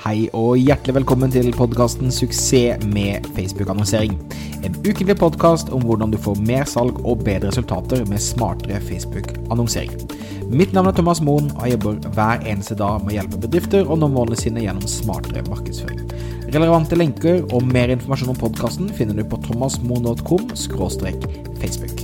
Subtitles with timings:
[0.00, 4.16] Hei og hjertelig velkommen til podkasten 'Suksess med Facebook-annonsering'.
[4.64, 9.92] En ukentlig podkast om hvordan du får mer salg og bedre resultater med smartere Facebook-annonsering.
[10.50, 13.84] Mitt navn er Thomas Moen, og jeg jobber hver eneste dag med å hjelpe bedrifter
[13.84, 16.00] å nå målene sine gjennom smartere markedsføring.
[16.54, 20.48] Relevante lenker og mer informasjon om podkasten finner du på thomasmoen.com
[21.60, 21.99] facebook.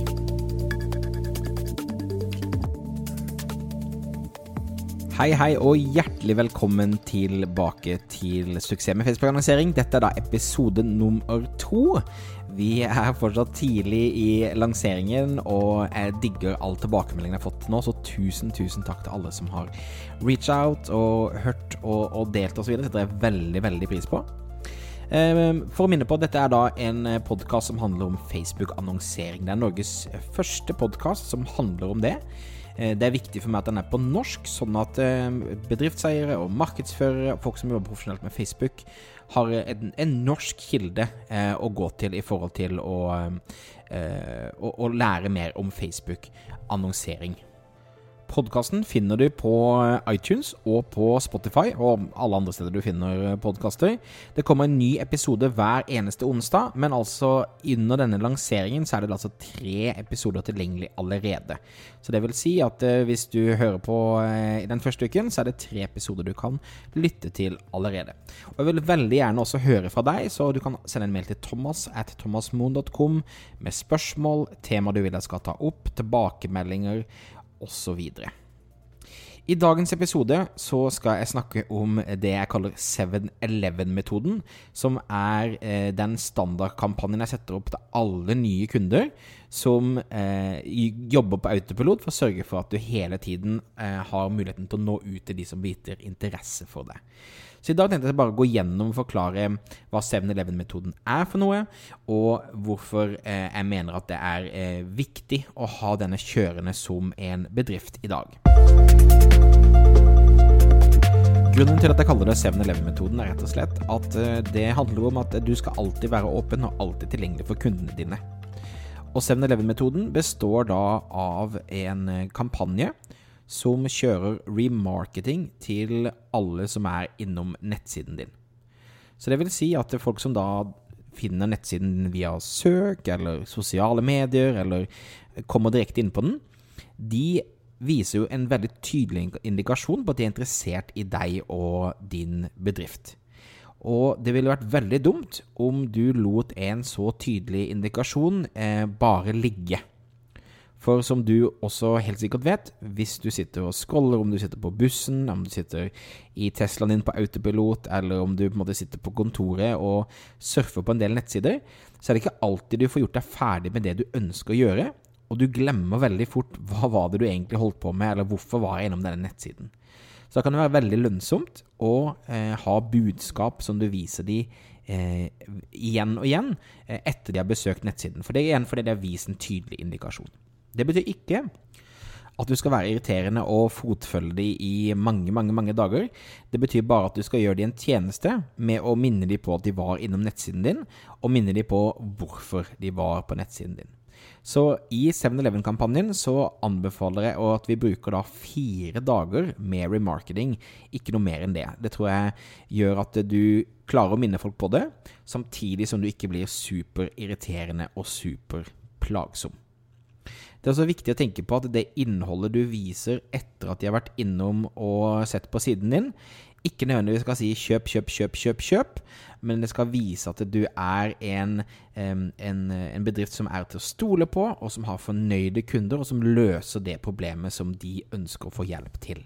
[5.17, 9.71] Hei, hei, og hjertelig velkommen tilbake til Suksess med Facebook-annonsering.
[9.73, 11.95] Dette er da episode nummer to.
[12.53, 17.79] Vi er fortsatt tidlig i lanseringen, og jeg digger all tilbakemeldingen jeg har fått nå,
[17.81, 19.71] så tusen, tusen takk til alle som har
[20.21, 22.75] reached out og hørt og, og delt osv.
[22.75, 24.21] Det setter jeg veldig, veldig pris på.
[25.17, 29.49] Ehm, for å minne på, dette er da en podkast som handler om Facebook-annonsering.
[29.49, 29.95] Det er Norges
[30.37, 32.19] første podkast som handler om det.
[32.77, 35.29] Eh, det er viktig for meg at den er på norsk, sånn at eh,
[35.69, 38.85] bedriftseiere og markedsførere og folk som jobber profesjonelt med Facebook,
[39.33, 42.99] har en, en norsk kilde eh, å gå til i forhold til å,
[43.91, 47.35] eh, å, å lære mer om Facebook-annonsering.
[48.27, 49.51] Podkasten finner du på
[50.11, 53.95] iTunes og på Spotify og alle andre steder du finner podkaster.
[54.35, 59.05] Det kommer en ny episode hver eneste onsdag, men altså under denne lanseringen så er
[59.05, 61.55] det altså tre episoder tilgjengelig allerede.
[62.03, 65.31] Så det vil si at eh, hvis du hører på eh, i den første uken,
[65.31, 66.59] så er det tre episoder du kan
[66.99, 68.15] lytte til allerede.
[68.53, 71.31] Og Jeg vil veldig gjerne også høre fra deg, så du kan sende en mail
[71.31, 73.23] til thomas at thomasmoen.com
[73.63, 77.05] med spørsmål, tema du vil jeg skal ta opp, tilbakemeldinger
[77.63, 78.01] osv.
[79.47, 84.41] I dagens episode så skal jeg snakke om det jeg kaller 7-Eleven-metoden,
[84.75, 89.07] som er eh, den standardkampanjen jeg setter opp til alle nye kunder
[89.47, 90.59] som eh,
[91.13, 94.81] jobber på autopilot for å sørge for at du hele tiden eh, har muligheten til
[94.81, 96.99] å nå ut til de som biter interesse for det.
[97.67, 99.49] Så i dag tenkte jeg bare å gå gjennom og forklare
[99.91, 101.57] hva 7-Eleven-metoden er for noe,
[102.07, 107.09] og hvorfor eh, jeg mener at det er eh, viktig å ha denne kjørende som
[107.19, 108.37] en bedrift i dag.
[111.57, 115.11] Grunnen til at jeg kaller det 7-Eleven-metoden, er rett og slett at eh, det handler
[115.11, 118.21] om at du skal alltid være åpen og alltid tilgjengelig for kundene dine.
[119.11, 122.93] Og 7-Eleven-metoden består da av en eh, kampanje
[123.47, 128.33] som kjører remarketing til alle som er innom nettsiden din.
[129.17, 130.65] Så det vil si at folk som da
[131.17, 134.85] finner nettsiden din via søk eller sosiale medier, eller
[135.49, 136.39] kommer direkte inn på den,
[136.97, 137.41] de
[137.77, 142.45] viser jo en veldig tydelig indikasjon på at de er interessert i deg og din
[142.53, 143.15] bedrift.
[143.87, 149.35] Og det ville vært veldig dumt om du lot en så tydelig indikasjon eh, bare
[149.37, 149.79] ligge.
[150.87, 154.59] For som du også helt sikkert vet, hvis du sitter og scroller, om du sitter
[154.63, 155.89] på bussen, om du sitter
[156.39, 160.07] i Teslaen din på autopilot, eller om du på en måte sitter på kontoret og
[160.39, 161.59] surfer på en del nettsider,
[161.99, 164.61] så er det ikke alltid du får gjort deg ferdig med det du ønsker å
[164.61, 164.87] gjøre,
[165.27, 168.63] og du glemmer veldig fort hva var det du egentlig holdt på med, eller hvorfor
[168.63, 169.73] var jeg innom denne nettsiden.
[170.29, 171.93] Så da kan det være veldig lønnsomt å
[172.31, 174.41] eh, ha budskap som du viser de
[174.87, 175.27] eh,
[175.75, 176.53] igjen og igjen
[176.87, 178.23] eh, etter de har besøkt nettsiden.
[178.23, 180.31] For det er igjen fordi det har vist en tydelig indikasjon.
[180.77, 181.43] Det betyr ikke
[182.37, 186.07] at du skal være irriterende og fotfølge dem i mange, mange mange dager.
[186.51, 189.55] Det betyr bare at du skal gjøre dem en tjeneste med å minne dem på
[189.57, 190.83] at de var innom nettsiden din,
[191.21, 191.81] og minne dem på
[192.19, 193.93] hvorfor de var på nettsiden din.
[194.47, 200.55] Så i 7-Eleven-kampanjen så anbefaler jeg at vi bruker da fire dager med remarketing,
[200.95, 201.67] ikke noe mer enn det.
[201.83, 202.33] Det tror jeg
[202.79, 203.41] gjør at du
[203.89, 204.85] klarer å minne folk på det,
[205.27, 209.55] samtidig som du ikke blir superirriterende og superplagsom.
[210.67, 213.87] Det er også viktig å tenke på at det innholdet du viser etter at de
[213.87, 216.09] har vært innom og sett på siden din,
[216.67, 218.99] ikke nødvendigvis skal si kjøp, kjøp, kjøp, kjøp, kjøp,
[219.47, 221.61] men det skal vise at du er en,
[221.95, 222.27] en,
[222.75, 226.19] en, bedrift som er til å stole på, og som har fornøyde kunder, og som
[226.19, 229.23] løser det problemet som de ønsker å få hjelp til.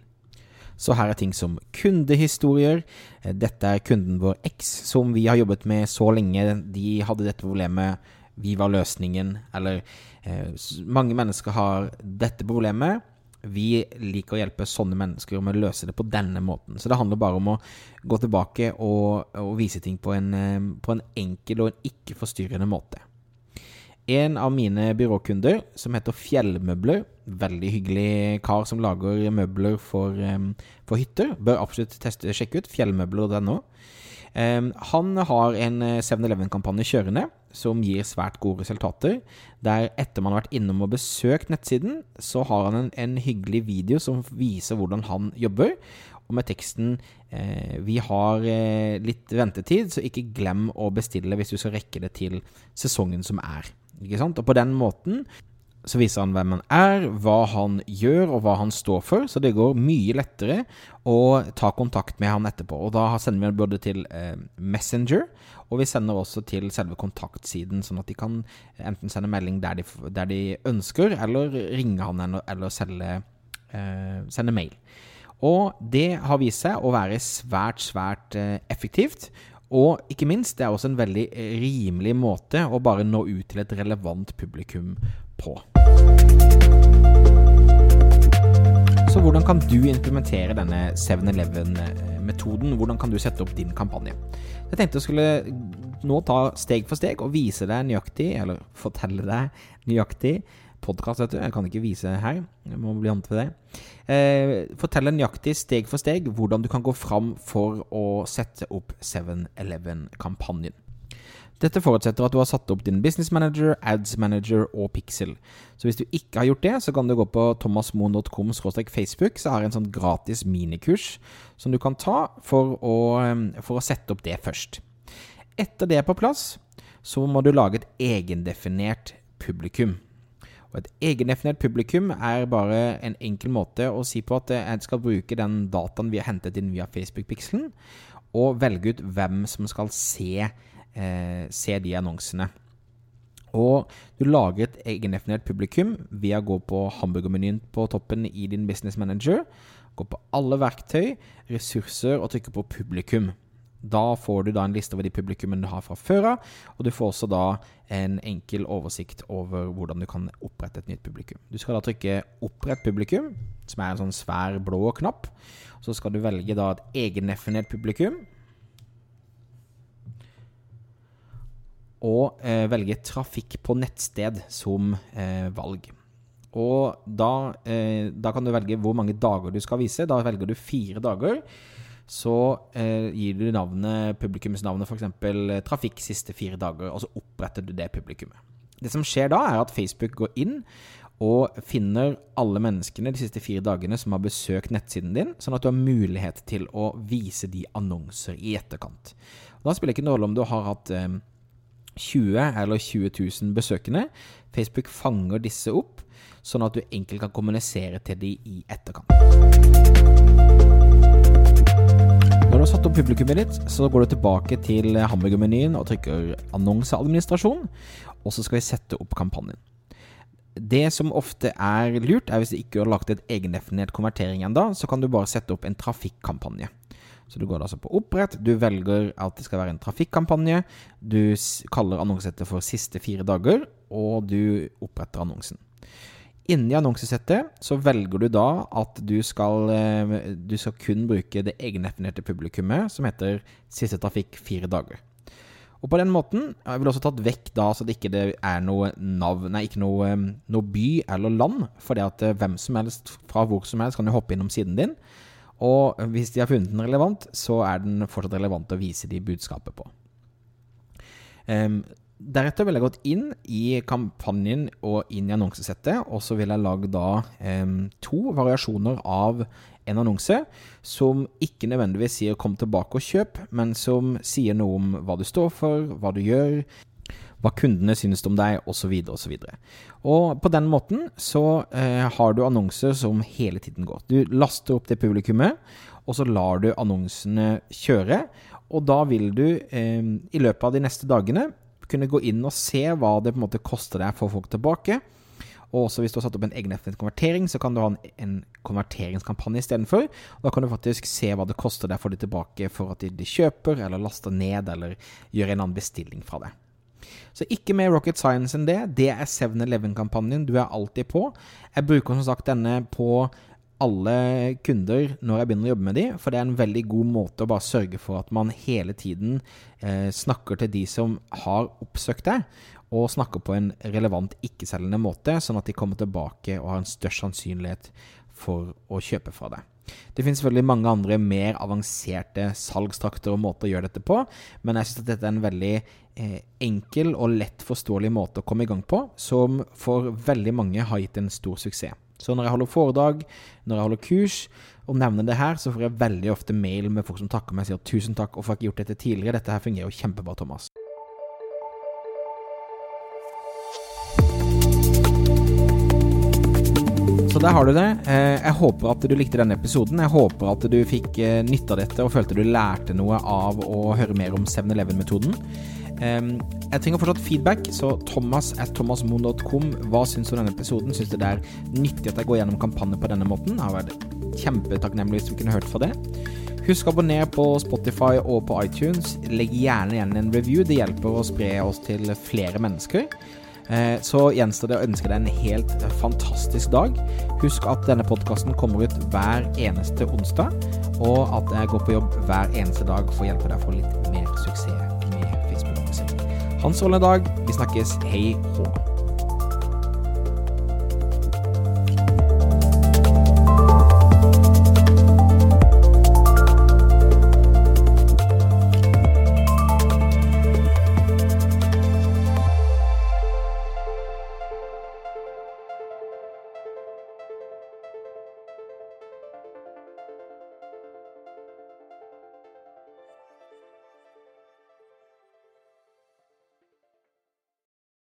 [0.78, 2.85] Så her er ting som kundehistorier.
[3.26, 6.59] Dette er kunden vår X, som vi har jobbet med så lenge.
[6.70, 9.37] De hadde dette problemet, vi var løsningen.
[9.53, 9.81] Eller
[10.23, 10.51] eh,
[10.85, 13.07] mange mennesker har dette problemet
[13.41, 16.78] vi liker å hjelpe sånne mennesker med å løse det på denne måten.
[16.79, 17.59] Så det handler bare om å
[18.03, 22.69] gå tilbake og, og vise ting på en, eh, på en, enkel og en ikke-forstyrrende
[22.69, 23.01] måte.
[24.11, 27.03] En av mine byråkunder, som heter Fjellmøbler,
[27.41, 32.72] veldig hyggelig kar som lager møbler for, eh, for hytter, bør absolutt teste, sjekke ut
[32.72, 33.61] fjellmøbler.no.
[34.35, 37.25] Han har en 7-Eleven-kampanje kjørende
[37.55, 39.19] som gir svært gode resultater.
[39.63, 43.66] Der etter man har vært innom og besøkt nettsiden, så har han en, en hyggelig
[43.67, 45.75] video som viser hvordan han jobber.
[46.29, 46.93] Og med teksten
[47.29, 51.99] eh, 'Vi har eh, litt ventetid, så ikke glem å bestille hvis du skal rekke
[51.99, 52.39] det til
[52.73, 53.73] sesongen som er'.
[54.01, 54.39] Ikke sant?
[54.39, 55.25] Og på den måten
[55.87, 59.41] så viser han hvem han er, hva han gjør og hva han står for, så
[59.41, 60.59] det går mye lettere
[61.09, 62.78] å ta kontakt med han etterpå.
[62.85, 65.25] Og da sender vi han både til eh, Messenger,
[65.72, 68.41] og vi sender også til selve kontaktsiden, sånn at de kan
[68.78, 73.16] enten sende melding der de, der de ønsker, eller ringe han eller, eller selge,
[73.72, 74.75] eh, sende mail.
[75.41, 79.31] Og det har vist seg å være svært, svært eh, effektivt.
[79.72, 83.47] Og ikke minst, det er også en veldig eh, rimelig måte å bare nå ut
[83.49, 84.93] til et relevant publikum
[85.41, 85.58] på.
[89.11, 92.78] Så hvordan kan du implementere denne 7-Eleven-metoden?
[92.79, 94.14] Hvordan kan du sette opp din kampanje?
[94.72, 95.28] Jeg tenkte jeg skulle
[96.08, 100.38] nå ta steg for steg og vise deg nøyaktig, eller fortelle deg nøyaktig
[100.82, 101.40] podkast, vet du.
[101.41, 102.41] Jeg kan ikke vise her.
[102.66, 103.47] Jeg må bli vant til det.
[104.11, 108.96] Eh, fortelle nøyaktig steg for steg hvordan du kan gå fram for å sette opp
[108.97, 110.76] 7-Eleven-kampanjen.
[111.62, 115.35] Dette forutsetter at du har satt opp din Business Manager, Ads Manager og Pixel.
[115.78, 118.53] Så hvis du ikke har gjort det, så kan du gå på thomasmoen.com
[118.90, 121.20] facebook, så har jeg en sånn gratis minikurs
[121.62, 122.96] som du kan ta for å,
[123.62, 124.82] for å sette opp det først.
[125.59, 126.58] Etter det er på plass,
[127.03, 130.00] så må du lage et egendefinert publikum.
[130.72, 135.02] Og Et egendefinert publikum er bare en enkel måte å si på at jeg skal
[135.03, 137.70] bruke den dataen vi har hentet inn via Facebook-pikselen,
[138.34, 140.47] og velge ut hvem som skal se
[140.96, 142.49] eh, se de annonsene.
[143.58, 148.67] Og du lager et egendefinert publikum ved å gå på hamburgermenyen på toppen i din
[148.67, 149.43] Business Manager.
[149.99, 151.16] Gå på alle verktøy,
[151.52, 153.32] ressurser og trykke på publikum.
[153.82, 156.85] Da får du da en liste over de publikummene du har fra før av, og
[156.85, 157.46] du får også da
[157.91, 161.40] en enkel oversikt over hvordan du kan opprette et nytt publikum.
[161.49, 163.34] Du skal da trykke 'opprett publikum',
[163.66, 165.28] som er en sånn svær blå knapp.
[165.82, 168.28] Så skal du velge da et egendefinert publikum.
[172.02, 175.92] Og eh, velge trafikk på nettsted som eh, valg.
[176.52, 180.08] Og da, eh, da, kan du velge hvor mange dager du skal vise.
[180.09, 181.40] Da velger du fire dager.
[182.12, 182.36] Så
[182.76, 185.06] eh, gir du navnet, publikumsnavnet f.eks.
[185.08, 188.50] Eh, trafikk siste fire dager, og så oppretter du det publikummet.
[188.82, 190.59] Det som skjer da, er at Facebook går inn
[191.22, 195.62] og finner alle menneskene de siste fire dagene som har besøkt nettsiden din, sånn at
[195.62, 199.14] du har mulighet til å vise de annonser i etterkant.
[199.62, 201.20] Og da spiller det ikke noen rolle om du har hatt eh,
[201.96, 204.08] 20 eller 20 000 besøkende.
[204.55, 206.02] Facebook fanger disse opp,
[206.43, 209.11] sånn at du enkelt kan kommunisere til dem i etterkant.
[212.52, 216.35] Når du har satt opp publikummet ditt, så går du tilbake til hamburgermenyen og trykker
[216.52, 217.67] 'annonseadministrasjon',
[218.26, 219.55] og så skal vi sette opp kampanjen.
[220.55, 224.73] Det som ofte er lurt, er hvis du ikke har lagt et egendefinert konvertering ennå,
[224.76, 226.67] så kan du bare sette opp en trafikkampanje.
[227.31, 230.66] Så du går altså på opprett, du velger at det skal være en trafikkampanje,
[230.99, 231.31] du
[231.72, 235.59] kaller annonsesettet for siste fire dager, og du oppretter annonsen.
[236.51, 241.55] Inni annonsesettet så velger du da at du skal, eh, du skal kun bruke det
[241.55, 243.39] egendefinerte publikummet som heter
[243.72, 244.99] siste trafikk fire dager.
[245.81, 248.91] Og på den måten jeg vil også tatt vekk da så det ikke er noe
[248.97, 252.81] navn, nei, ikke noe, eh, noe by eller land, for det at eh, hvem som
[252.81, 254.97] helst fra hvor som helst kan jo hoppe innom siden din.
[255.61, 259.21] Og hvis de har funnet den relevant, så er den fortsatt relevant å vise de
[259.24, 259.86] budskapet på.
[261.45, 261.81] Um,
[262.21, 266.63] deretter vil jeg gått inn i kampanjen og inn i annonsesettet, og så vil jeg
[266.63, 267.21] lage da
[267.62, 269.45] um, to variasjoner av
[269.89, 270.38] en annonse
[270.86, 275.24] som ikke nødvendigvis sier 'kom tilbake og kjøp', men som sier noe om hva du
[275.24, 276.63] står for, hva du gjør,
[277.41, 278.93] hva kundene synes om deg, osv.
[279.10, 279.33] osv.
[280.01, 284.03] Og på den måten så eh, har du annonser som hele tiden går.
[284.07, 285.57] Du laster opp det publikummet,
[286.05, 288.24] og så lar du annonsene kjøre.
[288.71, 291.50] Og da vil du eh, i løpet av de neste dagene
[291.91, 295.01] kunne gå inn og se hva det på en måte koster deg for folk tilbake.
[295.71, 298.00] Og også hvis du har satt opp en egen konvertering, så kan du ha en,
[298.19, 298.33] en
[298.67, 300.10] konverteringskampanje istedenfor.
[300.43, 303.12] Da kan du faktisk se hva det koster deg for de tilbake for at de,
[303.15, 304.98] de kjøper, eller laster ned, eller
[305.31, 306.51] gjør en annen bestilling fra det.
[307.38, 308.79] Så ikke mer rocket science enn det.
[308.98, 310.48] Det er 7-Eleven-kampanjen.
[310.48, 311.29] Du er alltid på.
[311.75, 313.29] Jeg bruker som sagt denne på
[313.81, 314.15] alle
[314.65, 317.46] kunder når jeg begynner å jobbe med dem, for det er en veldig god måte
[317.46, 319.39] å bare sørge for at man hele tiden
[319.81, 322.46] eh, snakker til de som har oppsøkt deg,
[322.91, 326.89] og snakker på en relevant, ikke-selgende måte, sånn at de kommer tilbake og har en
[326.89, 327.91] størst sannsynlighet
[328.36, 329.70] for å kjøpe fra deg.
[330.15, 334.21] Det finnes selvfølgelig mange andre mer avanserte salgstrakter og måter å gjøre dette på,
[334.63, 338.48] men jeg syns at dette er en veldig eh, enkel og lett forståelig måte å
[338.48, 341.98] komme i gang på, som for veldig mange har gitt en stor suksess.
[342.21, 343.24] Så når jeg holder foredrag,
[343.65, 344.36] når jeg holder kurs
[344.86, 347.65] og nevner det her, så får jeg veldig ofte mail med folk som takker meg
[347.65, 349.39] og sier tusen takk, hvorfor har jeg ikke gjort dette tidligere.
[349.39, 350.69] Dette her fungerer jo kjempebra, Thomas.
[357.41, 357.83] Så der har du det.
[358.05, 359.98] Eh, jeg håper at du likte denne episoden.
[359.98, 363.63] Jeg håper at du fikk eh, nytte av dette og følte du lærte noe av
[363.65, 365.33] å høre mer om 7-Eleven-metoden.
[366.01, 369.74] Jeg trenger fortsatt feedback, så thomas at thomasmoen.com.
[369.89, 370.93] Hva syns du om denne episoden?
[370.93, 371.41] Syns du det er
[371.74, 373.57] nyttig at jeg går gjennom kampanjer på denne måten?
[373.57, 375.91] Jeg har vært kjempetakknemlig hvis du kunne hørt fra det.
[376.69, 379.17] Husk å abonnere på Spotify og på iTunes.
[379.33, 380.62] Legg gjerne igjen en review.
[380.62, 383.10] Det hjelper å spre oss til flere mennesker.
[383.71, 386.97] Eh, så gjenstår det å ønske deg en helt fantastisk dag.
[387.43, 390.51] Husk at denne podkasten kommer ut hver eneste onsdag,
[390.99, 393.77] og at jeg går på jobb hver eneste dag for å hjelpe deg å få
[393.79, 394.67] litt mer suksess
[395.15, 396.15] med Facebook-musikk.
[396.61, 397.27] Hans Ålne dag.
[397.47, 397.97] Vi snakkes.
[398.11, 398.90] Hei hå.